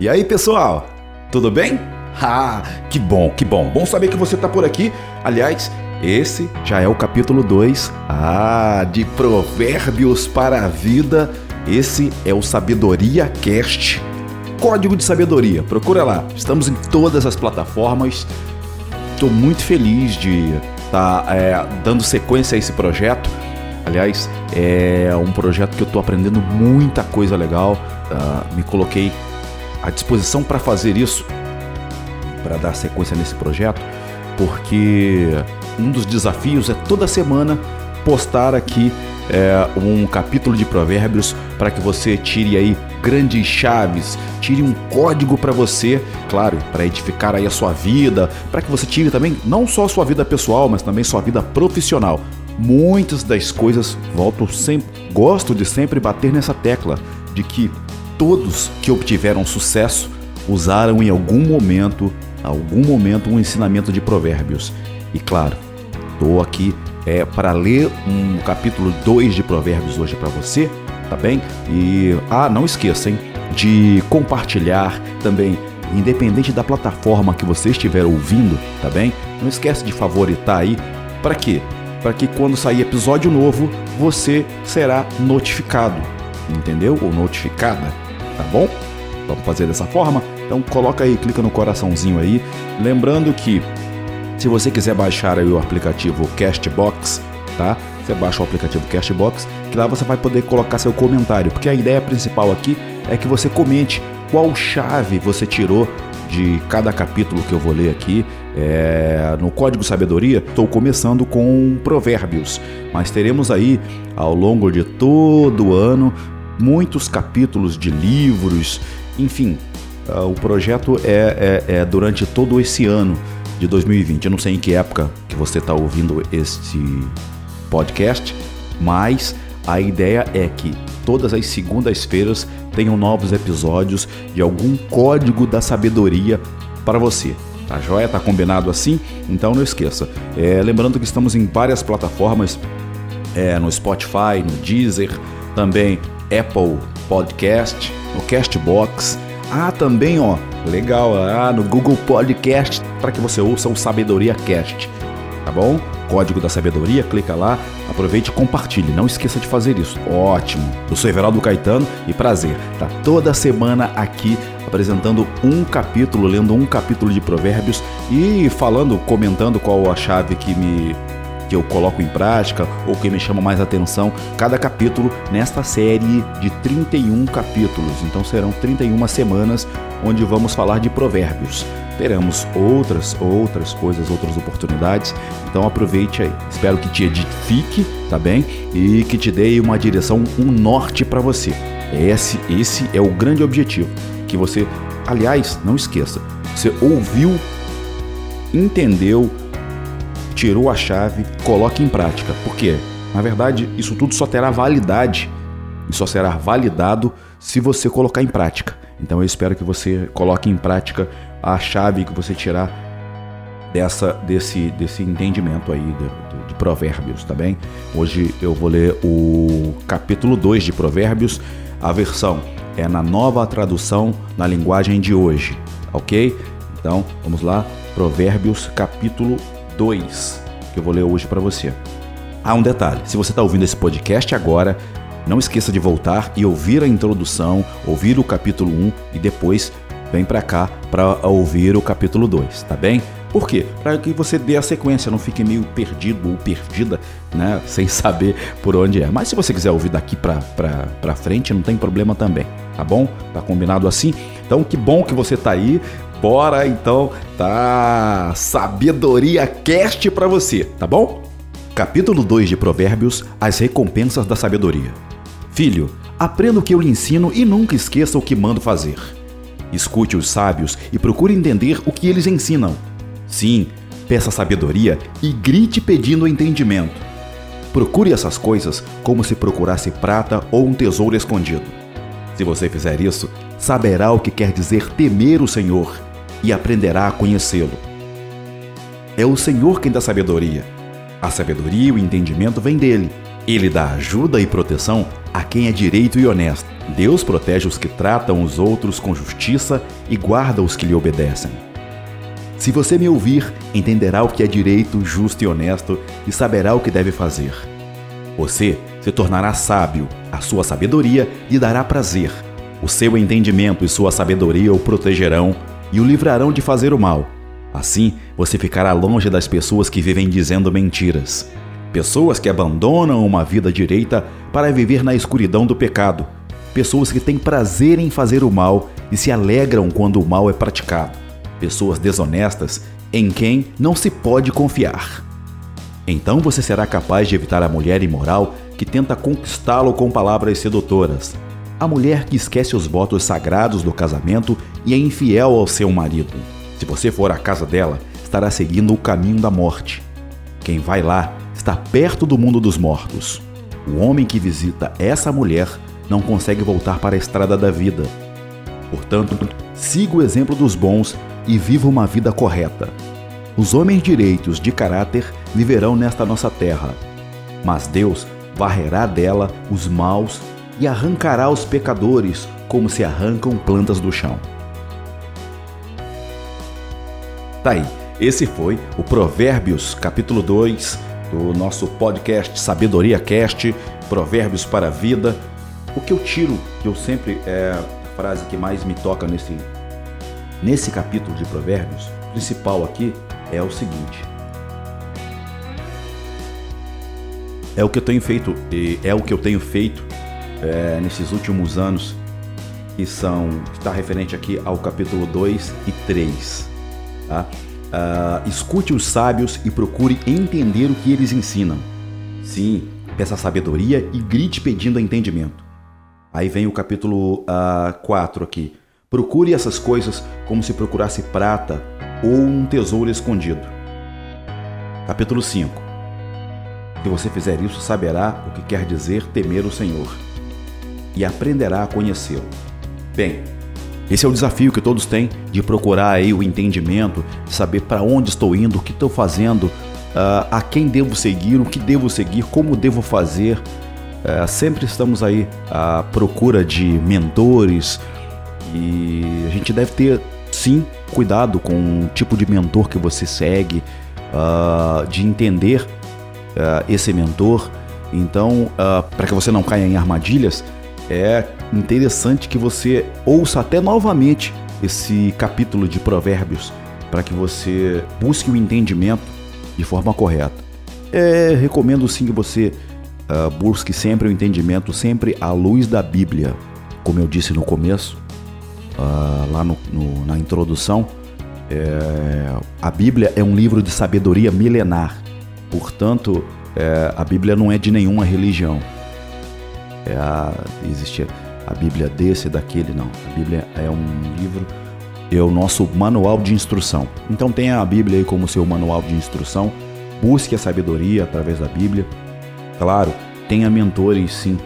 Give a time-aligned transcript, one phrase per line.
[0.00, 0.88] E aí, pessoal?
[1.30, 1.78] Tudo bem?
[2.20, 3.70] Ah, que bom, que bom.
[3.70, 4.92] Bom saber que você está por aqui.
[5.22, 5.70] Aliás,
[6.02, 11.30] esse já é o capítulo 2 ah, de Provérbios para a Vida.
[11.68, 14.02] Esse é o Sabedoria Cast.
[14.60, 16.24] Código de Sabedoria, procura lá.
[16.34, 18.26] Estamos em todas as plataformas.
[19.12, 20.54] Estou muito feliz de
[20.86, 23.30] estar tá, é, dando sequência a esse projeto.
[23.86, 27.78] Aliás, é um projeto que eu estou aprendendo muita coisa legal.
[28.10, 29.12] Uh, me coloquei
[29.84, 31.26] à disposição para fazer isso,
[32.42, 33.82] para dar sequência nesse projeto,
[34.38, 35.28] porque
[35.78, 37.58] um dos desafios é toda semana
[38.02, 38.90] postar aqui
[39.28, 45.36] é, um capítulo de provérbios para que você tire aí grandes chaves, tire um código
[45.36, 49.66] para você, claro, para edificar aí a sua vida, para que você tire também não
[49.66, 52.20] só a sua vida pessoal, mas também sua vida profissional.
[52.58, 56.98] Muitas das coisas, volto sempre, gosto de sempre bater nessa tecla
[57.34, 57.70] de que
[58.18, 60.10] todos que obtiveram sucesso
[60.48, 64.72] usaram em algum momento, algum momento, um ensinamento de provérbios.
[65.12, 65.56] E claro,
[66.12, 66.74] estou aqui
[67.06, 70.70] é, para ler um capítulo 2 de provérbios hoje para você,
[71.08, 71.40] tá bem?
[71.70, 73.16] E, ah, não esqueçam
[73.54, 75.58] de compartilhar também,
[75.94, 79.12] independente da plataforma que você estiver ouvindo, tá bem?
[79.40, 80.76] Não esquece de favoritar aí,
[81.22, 81.60] para quê?
[82.02, 85.96] Para que quando sair episódio novo, você será notificado,
[86.50, 86.98] entendeu?
[87.00, 88.03] Ou notificada
[88.36, 88.68] tá bom?
[89.26, 90.22] Vamos fazer dessa forma?
[90.44, 92.42] Então coloca aí, clica no coraçãozinho aí.
[92.80, 93.62] Lembrando que
[94.36, 97.22] se você quiser baixar o aplicativo Castbox,
[97.56, 97.76] tá?
[98.04, 101.74] Você baixa o aplicativo Castbox, que lá você vai poder colocar seu comentário, porque a
[101.74, 102.76] ideia principal aqui
[103.08, 105.88] é que você comente qual chave você tirou
[106.28, 108.24] de cada capítulo que eu vou ler aqui.
[108.56, 112.60] É, no Código Sabedoria, estou começando com provérbios,
[112.92, 113.80] mas teremos aí
[114.14, 116.12] ao longo de todo o ano
[116.58, 118.80] muitos capítulos de livros,
[119.18, 119.58] enfim.
[120.08, 123.16] Uh, o projeto é, é, é, durante todo esse ano
[123.58, 124.24] de 2020.
[124.24, 126.78] Eu não sei em que época que você está ouvindo este
[127.70, 128.34] podcast,
[128.80, 129.34] mas
[129.66, 130.72] a ideia é que
[131.06, 136.40] todas as segundas-feiras tenham novos episódios de algum código da sabedoria
[136.84, 137.34] para você.
[137.66, 138.06] Tá joia?
[138.08, 139.00] Tá combinado assim?
[139.28, 140.08] Então não esqueça.
[140.36, 142.58] É, lembrando que estamos em várias plataformas,
[143.34, 145.10] é, no Spotify, no Deezer,
[145.54, 149.18] também Apple Podcast, no Castbox.
[149.50, 150.36] Ah, também, ó,
[150.66, 154.88] legal, ah, no Google Podcast para que você ouça o Sabedoria Cast.
[155.44, 155.78] Tá bom?
[156.08, 157.58] Código da Sabedoria, clica lá,
[157.88, 158.92] aproveite e compartilhe.
[158.92, 159.98] Não esqueça de fazer isso.
[160.10, 160.70] Ótimo.
[160.90, 162.56] Eu sou Everaldo Caetano e prazer.
[162.78, 169.60] Tá toda semana aqui apresentando um capítulo, lendo um capítulo de Provérbios e falando, comentando
[169.60, 170.96] qual a chave que me
[171.54, 176.24] que eu coloco em prática ou que me chama mais atenção, cada capítulo nesta série
[176.40, 178.02] de 31 capítulos.
[178.02, 179.66] Então serão 31 semanas
[180.04, 181.64] onde vamos falar de provérbios.
[181.96, 185.14] Teremos outras, outras coisas, outras oportunidades.
[185.48, 186.32] Então aproveite aí.
[186.50, 188.44] Espero que te edifique, tá bem?
[188.74, 191.52] E que te dê uma direção, um norte para você.
[191.92, 193.88] Esse, esse é o grande objetivo.
[194.26, 194.66] Que você,
[195.06, 196.20] aliás, não esqueça,
[196.56, 197.38] você ouviu,
[198.52, 199.30] entendeu,
[200.34, 202.34] tirou a chave, coloque em prática.
[202.44, 202.76] Porque,
[203.14, 205.30] na verdade, isso tudo só terá validade
[205.88, 208.76] e só será validado se você colocar em prática.
[209.00, 211.08] Então eu espero que você coloque em prática
[211.42, 212.70] a chave que você tirar
[213.72, 217.58] dessa desse desse entendimento aí de, de, de Provérbios, tá bem?
[217.94, 221.40] Hoje eu vou ler o capítulo 2 de Provérbios,
[221.82, 222.40] a versão
[222.76, 225.58] é na nova tradução na linguagem de hoje,
[225.92, 226.34] OK?
[226.78, 229.53] Então, vamos lá, Provérbios capítulo 2,
[230.72, 231.72] que eu vou ler hoje para você.
[232.42, 234.76] Ah, um detalhe: se você está ouvindo esse podcast agora,
[235.26, 239.72] não esqueça de voltar e ouvir a introdução, ouvir o capítulo 1 e depois
[240.12, 243.02] vem para cá para ouvir o capítulo 2, tá bem?
[243.34, 243.66] Por quê?
[243.82, 247.00] Para que você dê a sequência, não fique meio perdido ou perdida,
[247.34, 247.60] né?
[247.66, 249.10] Sem saber por onde é.
[249.10, 252.46] Mas se você quiser ouvir daqui para frente, não tem problema também,
[252.76, 253.08] tá bom?
[253.32, 254.14] Tá combinado assim?
[254.46, 255.80] Então, que bom que você tá aí.
[256.24, 258.32] Bora então, tá?
[258.34, 261.22] Sabedoria Cast para você, tá bom?
[261.74, 264.90] Capítulo 2 de Provérbios: As recompensas da sabedoria.
[265.52, 268.96] Filho, aprenda o que eu lhe ensino e nunca esqueça o que mando fazer.
[269.70, 272.74] Escute os sábios e procure entender o que eles ensinam.
[273.26, 273.66] Sim,
[274.08, 276.98] peça sabedoria e grite pedindo entendimento.
[277.70, 281.66] Procure essas coisas como se procurasse prata ou um tesouro escondido.
[282.34, 283.28] Se você fizer isso,
[283.58, 286.03] saberá o que quer dizer temer o Senhor
[286.44, 287.72] e aprenderá a conhecê-lo.
[289.16, 290.62] É o Senhor quem dá sabedoria.
[291.22, 293.10] A sabedoria e o entendimento vêm dele.
[293.48, 296.66] Ele dá ajuda e proteção a quem é direito e honesto.
[296.94, 301.50] Deus protege os que tratam os outros com justiça e guarda os que lhe obedecem.
[302.58, 306.80] Se você me ouvir, entenderá o que é direito, justo e honesto e saberá o
[306.80, 307.54] que deve fazer.
[308.36, 312.30] Você se tornará sábio, a sua sabedoria lhe dará prazer.
[312.82, 315.56] O seu entendimento e sua sabedoria o protegerão
[315.92, 317.28] e o livrarão de fazer o mal.
[317.72, 321.50] Assim, você ficará longe das pessoas que vivem dizendo mentiras.
[321.92, 326.26] Pessoas que abandonam uma vida direita para viver na escuridão do pecado.
[326.72, 330.52] Pessoas que têm prazer em fazer o mal e se alegram quando o mal é
[330.52, 331.18] praticado.
[331.60, 332.82] Pessoas desonestas
[333.12, 335.24] em quem não se pode confiar.
[336.06, 341.34] Então você será capaz de evitar a mulher imoral que tenta conquistá-lo com palavras sedutoras.
[341.84, 346.32] A mulher que esquece os votos sagrados do casamento e é infiel ao seu marido.
[346.78, 350.02] Se você for à casa dela, estará seguindo o caminho da morte.
[350.60, 353.42] Quem vai lá está perto do mundo dos mortos.
[353.86, 355.68] O homem que visita essa mulher
[356.08, 358.04] não consegue voltar para a estrada da vida.
[358.90, 361.14] Portanto, siga o exemplo dos bons
[361.46, 362.88] e viva uma vida correta.
[363.58, 366.94] Os homens direitos de caráter viverão nesta nossa terra,
[367.62, 368.26] mas Deus
[368.56, 370.40] varrerá dela os maus
[370.78, 374.38] e arrancará os pecadores como se arrancam plantas do chão.
[377.62, 377.84] Tá aí,
[378.20, 380.98] esse foi o Provérbios, capítulo 2,
[381.30, 383.74] do nosso podcast Sabedoria Cast,
[384.08, 385.36] Provérbios para a Vida.
[385.96, 389.56] O que eu tiro, que eu sempre é a frase que mais me toca nesse
[390.62, 393.12] nesse capítulo de Provérbios, principal aqui
[393.52, 394.22] é o seguinte:
[397.76, 398.54] é o que eu tenho feito,
[399.02, 400.04] é o que eu tenho feito
[400.62, 402.14] é, nesses últimos anos,
[402.96, 406.68] que são está referente aqui ao capítulo 2 e 3.
[407.28, 407.46] Tá?
[407.94, 411.78] Uh, escute os sábios e procure entender o que eles ensinam.
[412.42, 415.64] Sim, peça sabedoria e grite pedindo entendimento.
[416.32, 418.74] Aí vem o capítulo uh, ah, 4 aqui.
[419.08, 421.80] Procure essas coisas como se procurasse prata
[422.22, 423.64] ou um tesouro escondido.
[425.06, 425.70] Capítulo 5
[427.02, 430.08] Se você fizer isso, saberá o que quer dizer temer o Senhor
[431.14, 432.44] e aprenderá a conhecê-lo.
[433.14, 433.42] Bem,
[434.10, 438.28] esse é o desafio que todos têm de procurar aí o entendimento, saber para onde
[438.30, 442.44] estou indo, o que estou fazendo, uh, a quem devo seguir, o que devo seguir,
[442.44, 443.58] como devo fazer.
[443.58, 448.00] Uh, sempre estamos aí à procura de mentores
[448.74, 450.20] e a gente deve ter
[450.50, 453.82] sim cuidado com o tipo de mentor que você segue,
[454.32, 455.86] uh, de entender
[456.88, 457.68] esse mentor.
[458.12, 458.70] Então,
[459.16, 460.62] para que você não caia em armadilhas,
[461.10, 464.52] é interessante que você ouça até novamente
[464.82, 466.72] esse capítulo de Provérbios
[467.10, 469.22] para que você busque o entendimento
[469.76, 470.64] de forma correta.
[471.12, 472.72] É, recomendo sim que você
[473.28, 476.54] uh, busque sempre o entendimento, sempre à luz da Bíblia.
[477.04, 478.16] Como eu disse no começo,
[478.98, 481.06] uh, lá no, no, na introdução,
[481.70, 485.16] é, a Bíblia é um livro de sabedoria milenar.
[485.70, 486.44] Portanto,
[486.76, 488.80] é, a Bíblia não é de nenhuma religião
[490.06, 490.52] é a,
[490.88, 491.26] existe
[491.66, 493.08] a Bíblia desse, daquele, não.
[493.30, 494.04] A Bíblia é um
[494.38, 494.66] livro,
[495.30, 497.08] é o nosso manual de instrução.
[497.30, 499.72] Então tenha a Bíblia aí como seu manual de instrução,
[500.22, 502.06] busque a sabedoria através da Bíblia.
[502.78, 503.12] Claro,
[503.48, 504.58] tenha mentores sim,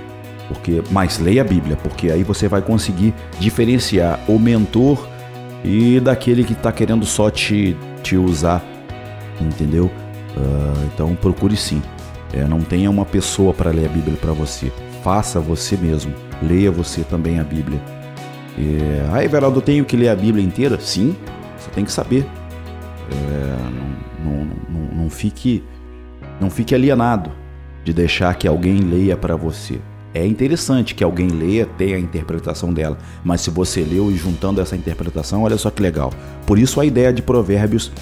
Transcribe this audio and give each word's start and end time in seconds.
porque 0.49 0.82
mas 0.90 1.19
leia 1.19 1.43
a 1.43 1.44
Bíblia, 1.44 1.76
porque 1.76 2.11
aí 2.11 2.25
você 2.25 2.49
vai 2.49 2.62
conseguir 2.62 3.14
diferenciar 3.38 4.19
o 4.26 4.38
mentor 4.38 5.06
e 5.64 6.00
daquele 6.00 6.45
que 6.45 6.52
está 6.52 6.73
querendo 6.73 7.04
só 7.04 7.30
te, 7.30 7.76
te 8.02 8.16
usar, 8.16 8.64
entendeu? 9.40 9.87
Uh, 10.37 10.88
então 10.92 11.14
procure 11.14 11.57
sim. 11.57 11.83
É, 12.33 12.45
não 12.45 12.61
tenha 12.61 12.90
uma 12.90 13.07
pessoa 13.07 13.54
para 13.54 13.71
ler 13.71 13.87
a 13.87 13.88
Bíblia 13.88 14.16
para 14.21 14.33
você 14.33 14.71
faça 15.02 15.40
você 15.40 15.76
mesmo. 15.76 16.12
Leia 16.43 16.71
você 16.71 17.02
também 17.02 17.40
a 17.40 17.45
Bíblia. 17.45 17.81
É, 18.59 19.09
ah, 19.12 19.25
Everaldo, 19.25 19.59
eu 19.59 19.62
tenho 19.62 19.85
que 19.85 19.97
ler 19.97 20.09
a 20.09 20.17
Bíblia 20.17 20.45
inteira? 20.45 20.78
Sim, 20.81 21.17
você 21.57 21.71
tem 21.71 21.85
que 21.85 21.93
saber. 21.93 22.26
É, 23.11 24.23
não, 24.23 24.33
não, 24.33 24.50
não, 24.69 25.02
não, 25.02 25.11
fique, 25.11 25.64
não 26.40 26.50
fique 26.50 26.75
alienado 26.75 27.31
de 27.85 27.93
deixar 27.93 28.35
que 28.35 28.47
alguém 28.47 28.81
leia 28.81 29.17
para 29.17 29.37
você. 29.37 29.81
É 30.12 30.26
interessante 30.26 30.95
que 30.95 31.05
alguém 31.05 31.28
leia, 31.28 31.67
tenha 31.67 31.97
a 31.97 32.00
interpretação 32.00 32.73
dela, 32.73 32.99
mas 33.23 33.43
se 33.43 33.50
você 33.50 33.83
leu 33.83 34.11
e 34.11 34.17
juntando 34.17 34.61
essa 34.61 34.75
interpretação, 34.75 35.43
olha 35.43 35.57
só 35.57 35.71
que 35.71 35.83
legal. 35.83 36.12
Por 36.47 36.59
isso 36.59 36.81
a 36.81 36.87
ideia 36.87 37.12
de 37.12 37.23
Provérbios 37.23 37.93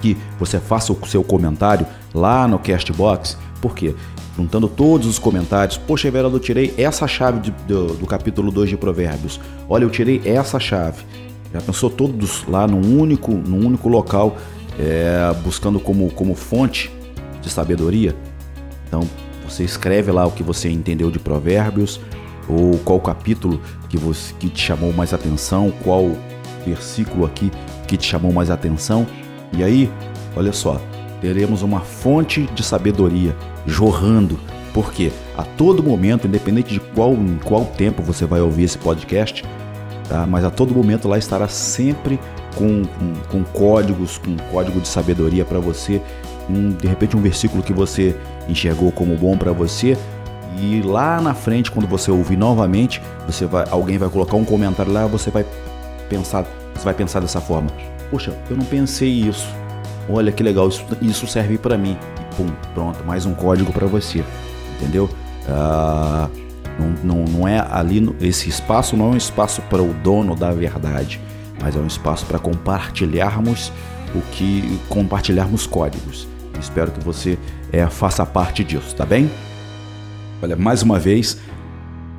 que 0.00 0.16
você 0.38 0.58
faça 0.58 0.92
o 0.92 1.06
seu 1.06 1.24
comentário 1.24 1.86
lá 2.14 2.46
no 2.46 2.58
Castbox, 2.58 3.38
porque 3.64 3.94
juntando 4.36 4.68
todos 4.68 5.06
os 5.06 5.18
comentários. 5.18 5.78
Poxa, 5.78 6.06
Everaldo, 6.06 6.36
eu 6.36 6.40
tirei 6.40 6.74
essa 6.76 7.08
chave 7.08 7.40
de, 7.40 7.50
do, 7.66 7.94
do, 7.94 8.06
capítulo 8.06 8.52
2 8.52 8.68
de 8.68 8.76
Provérbios. 8.76 9.40
Olha, 9.66 9.84
eu 9.84 9.90
tirei 9.90 10.20
essa 10.22 10.60
chave. 10.60 11.02
Já 11.50 11.62
pensou 11.62 11.88
todos 11.88 12.44
lá 12.46 12.66
num 12.66 13.00
único, 13.00 13.32
num 13.32 13.66
único 13.66 13.88
local, 13.88 14.36
é, 14.78 15.34
buscando 15.42 15.80
como, 15.80 16.10
como 16.10 16.34
fonte 16.34 16.90
de 17.40 17.48
sabedoria? 17.48 18.14
Então, 18.86 19.00
você 19.48 19.64
escreve 19.64 20.12
lá 20.12 20.26
o 20.26 20.30
que 20.30 20.42
você 20.42 20.68
entendeu 20.68 21.10
de 21.10 21.18
Provérbios, 21.18 21.98
ou 22.46 22.76
qual 22.84 23.00
capítulo 23.00 23.58
que, 23.88 23.96
você, 23.96 24.34
que 24.34 24.50
te 24.50 24.60
chamou 24.60 24.92
mais 24.92 25.14
atenção, 25.14 25.72
qual 25.82 26.10
versículo 26.66 27.24
aqui 27.24 27.50
que 27.88 27.96
te 27.96 28.06
chamou 28.06 28.30
mais 28.30 28.50
atenção. 28.50 29.06
E 29.56 29.64
aí, 29.64 29.90
olha 30.36 30.52
só, 30.52 30.78
teremos 31.24 31.62
uma 31.62 31.80
fonte 31.80 32.42
de 32.54 32.62
sabedoria 32.62 33.34
jorrando. 33.66 34.38
Porque 34.74 35.10
a 35.38 35.42
todo 35.42 35.82
momento, 35.82 36.26
independente 36.26 36.74
de 36.74 36.80
qual, 36.80 37.16
qual 37.42 37.64
tempo 37.64 38.02
você 38.02 38.26
vai 38.26 38.42
ouvir 38.42 38.64
esse 38.64 38.76
podcast, 38.76 39.42
tá? 40.06 40.26
mas 40.26 40.44
a 40.44 40.50
todo 40.50 40.74
momento 40.74 41.08
lá 41.08 41.16
estará 41.16 41.48
sempre 41.48 42.20
com, 42.54 42.82
com, 42.84 43.14
com 43.30 43.44
códigos, 43.44 44.18
com 44.18 44.36
código 44.52 44.80
de 44.80 44.88
sabedoria 44.88 45.46
para 45.46 45.58
você 45.58 46.02
um, 46.50 46.70
de 46.72 46.86
repente 46.86 47.16
um 47.16 47.22
versículo 47.22 47.62
que 47.62 47.72
você 47.72 48.14
enxergou 48.46 48.92
como 48.92 49.16
bom 49.16 49.34
para 49.38 49.50
você 49.50 49.96
e 50.60 50.82
lá 50.82 51.22
na 51.22 51.32
frente 51.32 51.70
quando 51.70 51.88
você 51.88 52.10
ouvir 52.10 52.36
novamente, 52.36 53.00
você 53.26 53.46
vai 53.46 53.64
alguém 53.70 53.96
vai 53.96 54.10
colocar 54.10 54.36
um 54.36 54.44
comentário 54.44 54.92
lá, 54.92 55.06
você 55.06 55.30
vai 55.30 55.46
pensar, 56.10 56.44
você 56.74 56.84
vai 56.84 56.92
pensar 56.92 57.20
dessa 57.20 57.40
forma. 57.40 57.70
Poxa, 58.10 58.36
eu 58.50 58.56
não 58.56 58.64
pensei 58.66 59.08
isso. 59.08 59.63
Olha 60.08 60.30
que 60.30 60.42
legal, 60.42 60.68
isso, 60.68 60.84
isso 61.00 61.26
serve 61.26 61.58
para 61.58 61.78
mim. 61.78 61.96
E 62.20 62.34
pum, 62.36 62.46
pronto, 62.74 63.04
mais 63.04 63.24
um 63.26 63.34
código 63.34 63.72
para 63.72 63.86
você. 63.86 64.24
Entendeu? 64.76 65.08
Ah, 65.48 66.28
não, 66.78 67.16
não, 67.16 67.24
não 67.24 67.48
é 67.48 67.64
ali, 67.70 68.14
esse 68.20 68.48
espaço 68.48 68.96
não 68.96 69.06
é 69.06 69.14
um 69.14 69.16
espaço 69.16 69.62
para 69.62 69.82
o 69.82 69.92
dono 69.94 70.34
da 70.34 70.50
verdade, 70.50 71.20
mas 71.60 71.76
é 71.76 71.78
um 71.78 71.86
espaço 71.86 72.26
para 72.26 72.38
compartilharmos 72.38 73.72
o 74.14 74.20
que 74.32 74.78
compartilharmos 74.88 75.66
códigos. 75.66 76.26
Espero 76.60 76.90
que 76.90 77.00
você 77.04 77.38
é, 77.72 77.86
faça 77.88 78.24
parte 78.24 78.62
disso, 78.62 78.94
tá 78.94 79.04
bem? 79.04 79.30
Olha, 80.42 80.56
mais 80.56 80.82
uma 80.82 80.98
vez, 80.98 81.38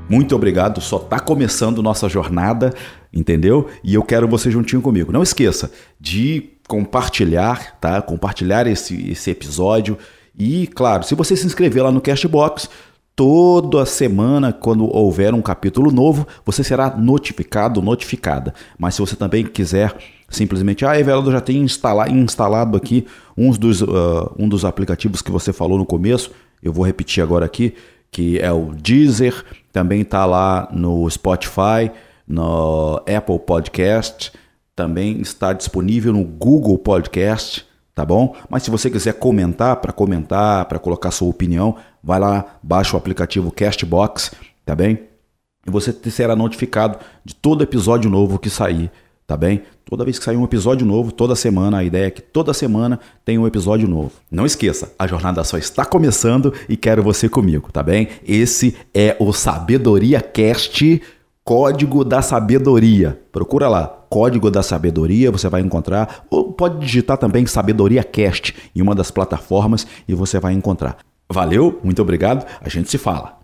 muito 0.09 0.35
obrigado. 0.35 0.81
Só 0.81 0.97
está 0.97 1.19
começando 1.19 1.81
nossa 1.81 2.09
jornada, 2.09 2.73
entendeu? 3.13 3.67
E 3.83 3.93
eu 3.93 4.03
quero 4.03 4.27
você 4.27 4.51
juntinho 4.51 4.81
comigo. 4.81 5.11
Não 5.11 5.23
esqueça 5.23 5.71
de 5.99 6.54
compartilhar, 6.67 7.77
tá? 7.79 8.01
Compartilhar 8.01 8.67
esse, 8.67 9.11
esse 9.11 9.29
episódio. 9.31 9.97
E, 10.37 10.67
claro, 10.67 11.03
se 11.03 11.15
você 11.15 11.35
se 11.35 11.45
inscrever 11.45 11.83
lá 11.83 11.91
no 11.91 12.01
Cashbox, 12.01 12.69
toda 13.15 13.85
semana, 13.85 14.51
quando 14.51 14.85
houver 14.93 15.33
um 15.33 15.41
capítulo 15.41 15.91
novo, 15.91 16.27
você 16.45 16.63
será 16.63 16.95
notificado, 16.97 17.81
notificada. 17.81 18.53
Mas 18.77 18.95
se 18.95 19.01
você 19.01 19.15
também 19.15 19.45
quiser 19.45 19.95
simplesmente, 20.29 20.85
ah, 20.85 20.99
Everaldo, 20.99 21.31
já 21.31 21.39
tem 21.39 21.57
instalar, 21.57 22.11
instalado 22.11 22.75
aqui 22.75 23.05
uns 23.37 23.57
dos, 23.57 23.81
uh, 23.81 24.33
um 24.37 24.49
dos 24.49 24.65
aplicativos 24.65 25.21
que 25.21 25.31
você 25.31 25.53
falou 25.53 25.77
no 25.77 25.85
começo, 25.85 26.31
eu 26.61 26.73
vou 26.73 26.85
repetir 26.85 27.23
agora 27.23 27.45
aqui, 27.45 27.75
que 28.11 28.39
é 28.39 28.51
o 28.51 28.73
Deezer, 28.73 29.45
também 29.71 30.01
está 30.01 30.25
lá 30.25 30.67
no 30.73 31.09
Spotify, 31.09 31.91
no 32.27 32.97
Apple 32.97 33.39
Podcast, 33.39 34.31
também 34.75 35.21
está 35.21 35.53
disponível 35.53 36.11
no 36.11 36.23
Google 36.23 36.77
Podcast, 36.77 37.65
tá 37.93 38.05
bom? 38.05 38.35
Mas 38.49 38.63
se 38.63 38.69
você 38.69 38.89
quiser 38.89 39.13
comentar, 39.13 39.77
para 39.77 39.93
comentar, 39.93 40.65
para 40.65 40.77
colocar 40.77 41.11
sua 41.11 41.29
opinião, 41.29 41.77
vai 42.03 42.19
lá, 42.19 42.57
baixa 42.61 42.95
o 42.95 42.99
aplicativo 42.99 43.51
Castbox, 43.51 44.31
tá 44.65 44.75
bem? 44.75 44.99
E 45.65 45.71
você 45.71 45.95
será 46.11 46.35
notificado 46.35 46.99
de 47.23 47.33
todo 47.33 47.63
episódio 47.63 48.09
novo 48.09 48.37
que 48.37 48.49
sair, 48.49 48.91
tá 49.25 49.37
bem? 49.37 49.63
Toda 49.85 50.03
vez 50.03 50.19
que 50.19 50.25
sair 50.25 50.35
um 50.35 50.43
episódio 50.43 50.85
novo, 50.85 51.11
toda 51.11 51.35
semana, 51.35 51.77
a 51.77 51.83
ideia 51.83 52.07
é 52.07 52.11
que 52.11 52.21
toda 52.21 52.53
semana 52.53 52.99
tem 53.23 53.37
um 53.39 53.47
episódio 53.47 53.87
novo. 53.87 54.11
Não 54.29 54.45
esqueça, 54.45 54.93
a 54.99 55.07
jornada 55.07 55.43
só 55.43 55.57
está 55.57 55.85
começando 55.85 56.53
e 56.67 56.75
quero 56.75 57.01
você 57.01 57.29
comigo, 57.29 57.71
tá 57.71 57.81
bem? 57.81 58.09
Esse 58.27 58.75
é 58.93 59.15
o 59.19 59.31
Sabedoria 59.31 60.21
Cast 60.21 61.01
Código 61.47 62.03
da 62.03 62.23
Sabedoria. 62.23 63.21
Procura 63.31 63.69
lá, 63.69 63.85
Código 64.09 64.49
da 64.49 64.63
Sabedoria, 64.63 65.29
você 65.29 65.47
vai 65.47 65.61
encontrar, 65.61 66.25
ou 66.27 66.51
pode 66.51 66.79
digitar 66.79 67.19
também 67.19 67.45
Sabedoria 67.45 68.03
Cast 68.03 68.55
em 68.75 68.81
uma 68.81 68.95
das 68.95 69.11
plataformas 69.11 69.85
e 70.07 70.15
você 70.15 70.39
vai 70.39 70.53
encontrar. 70.53 70.97
Valeu, 71.31 71.79
muito 71.83 72.01
obrigado, 72.01 72.47
a 72.59 72.67
gente 72.67 72.89
se 72.89 72.97
fala. 72.97 73.34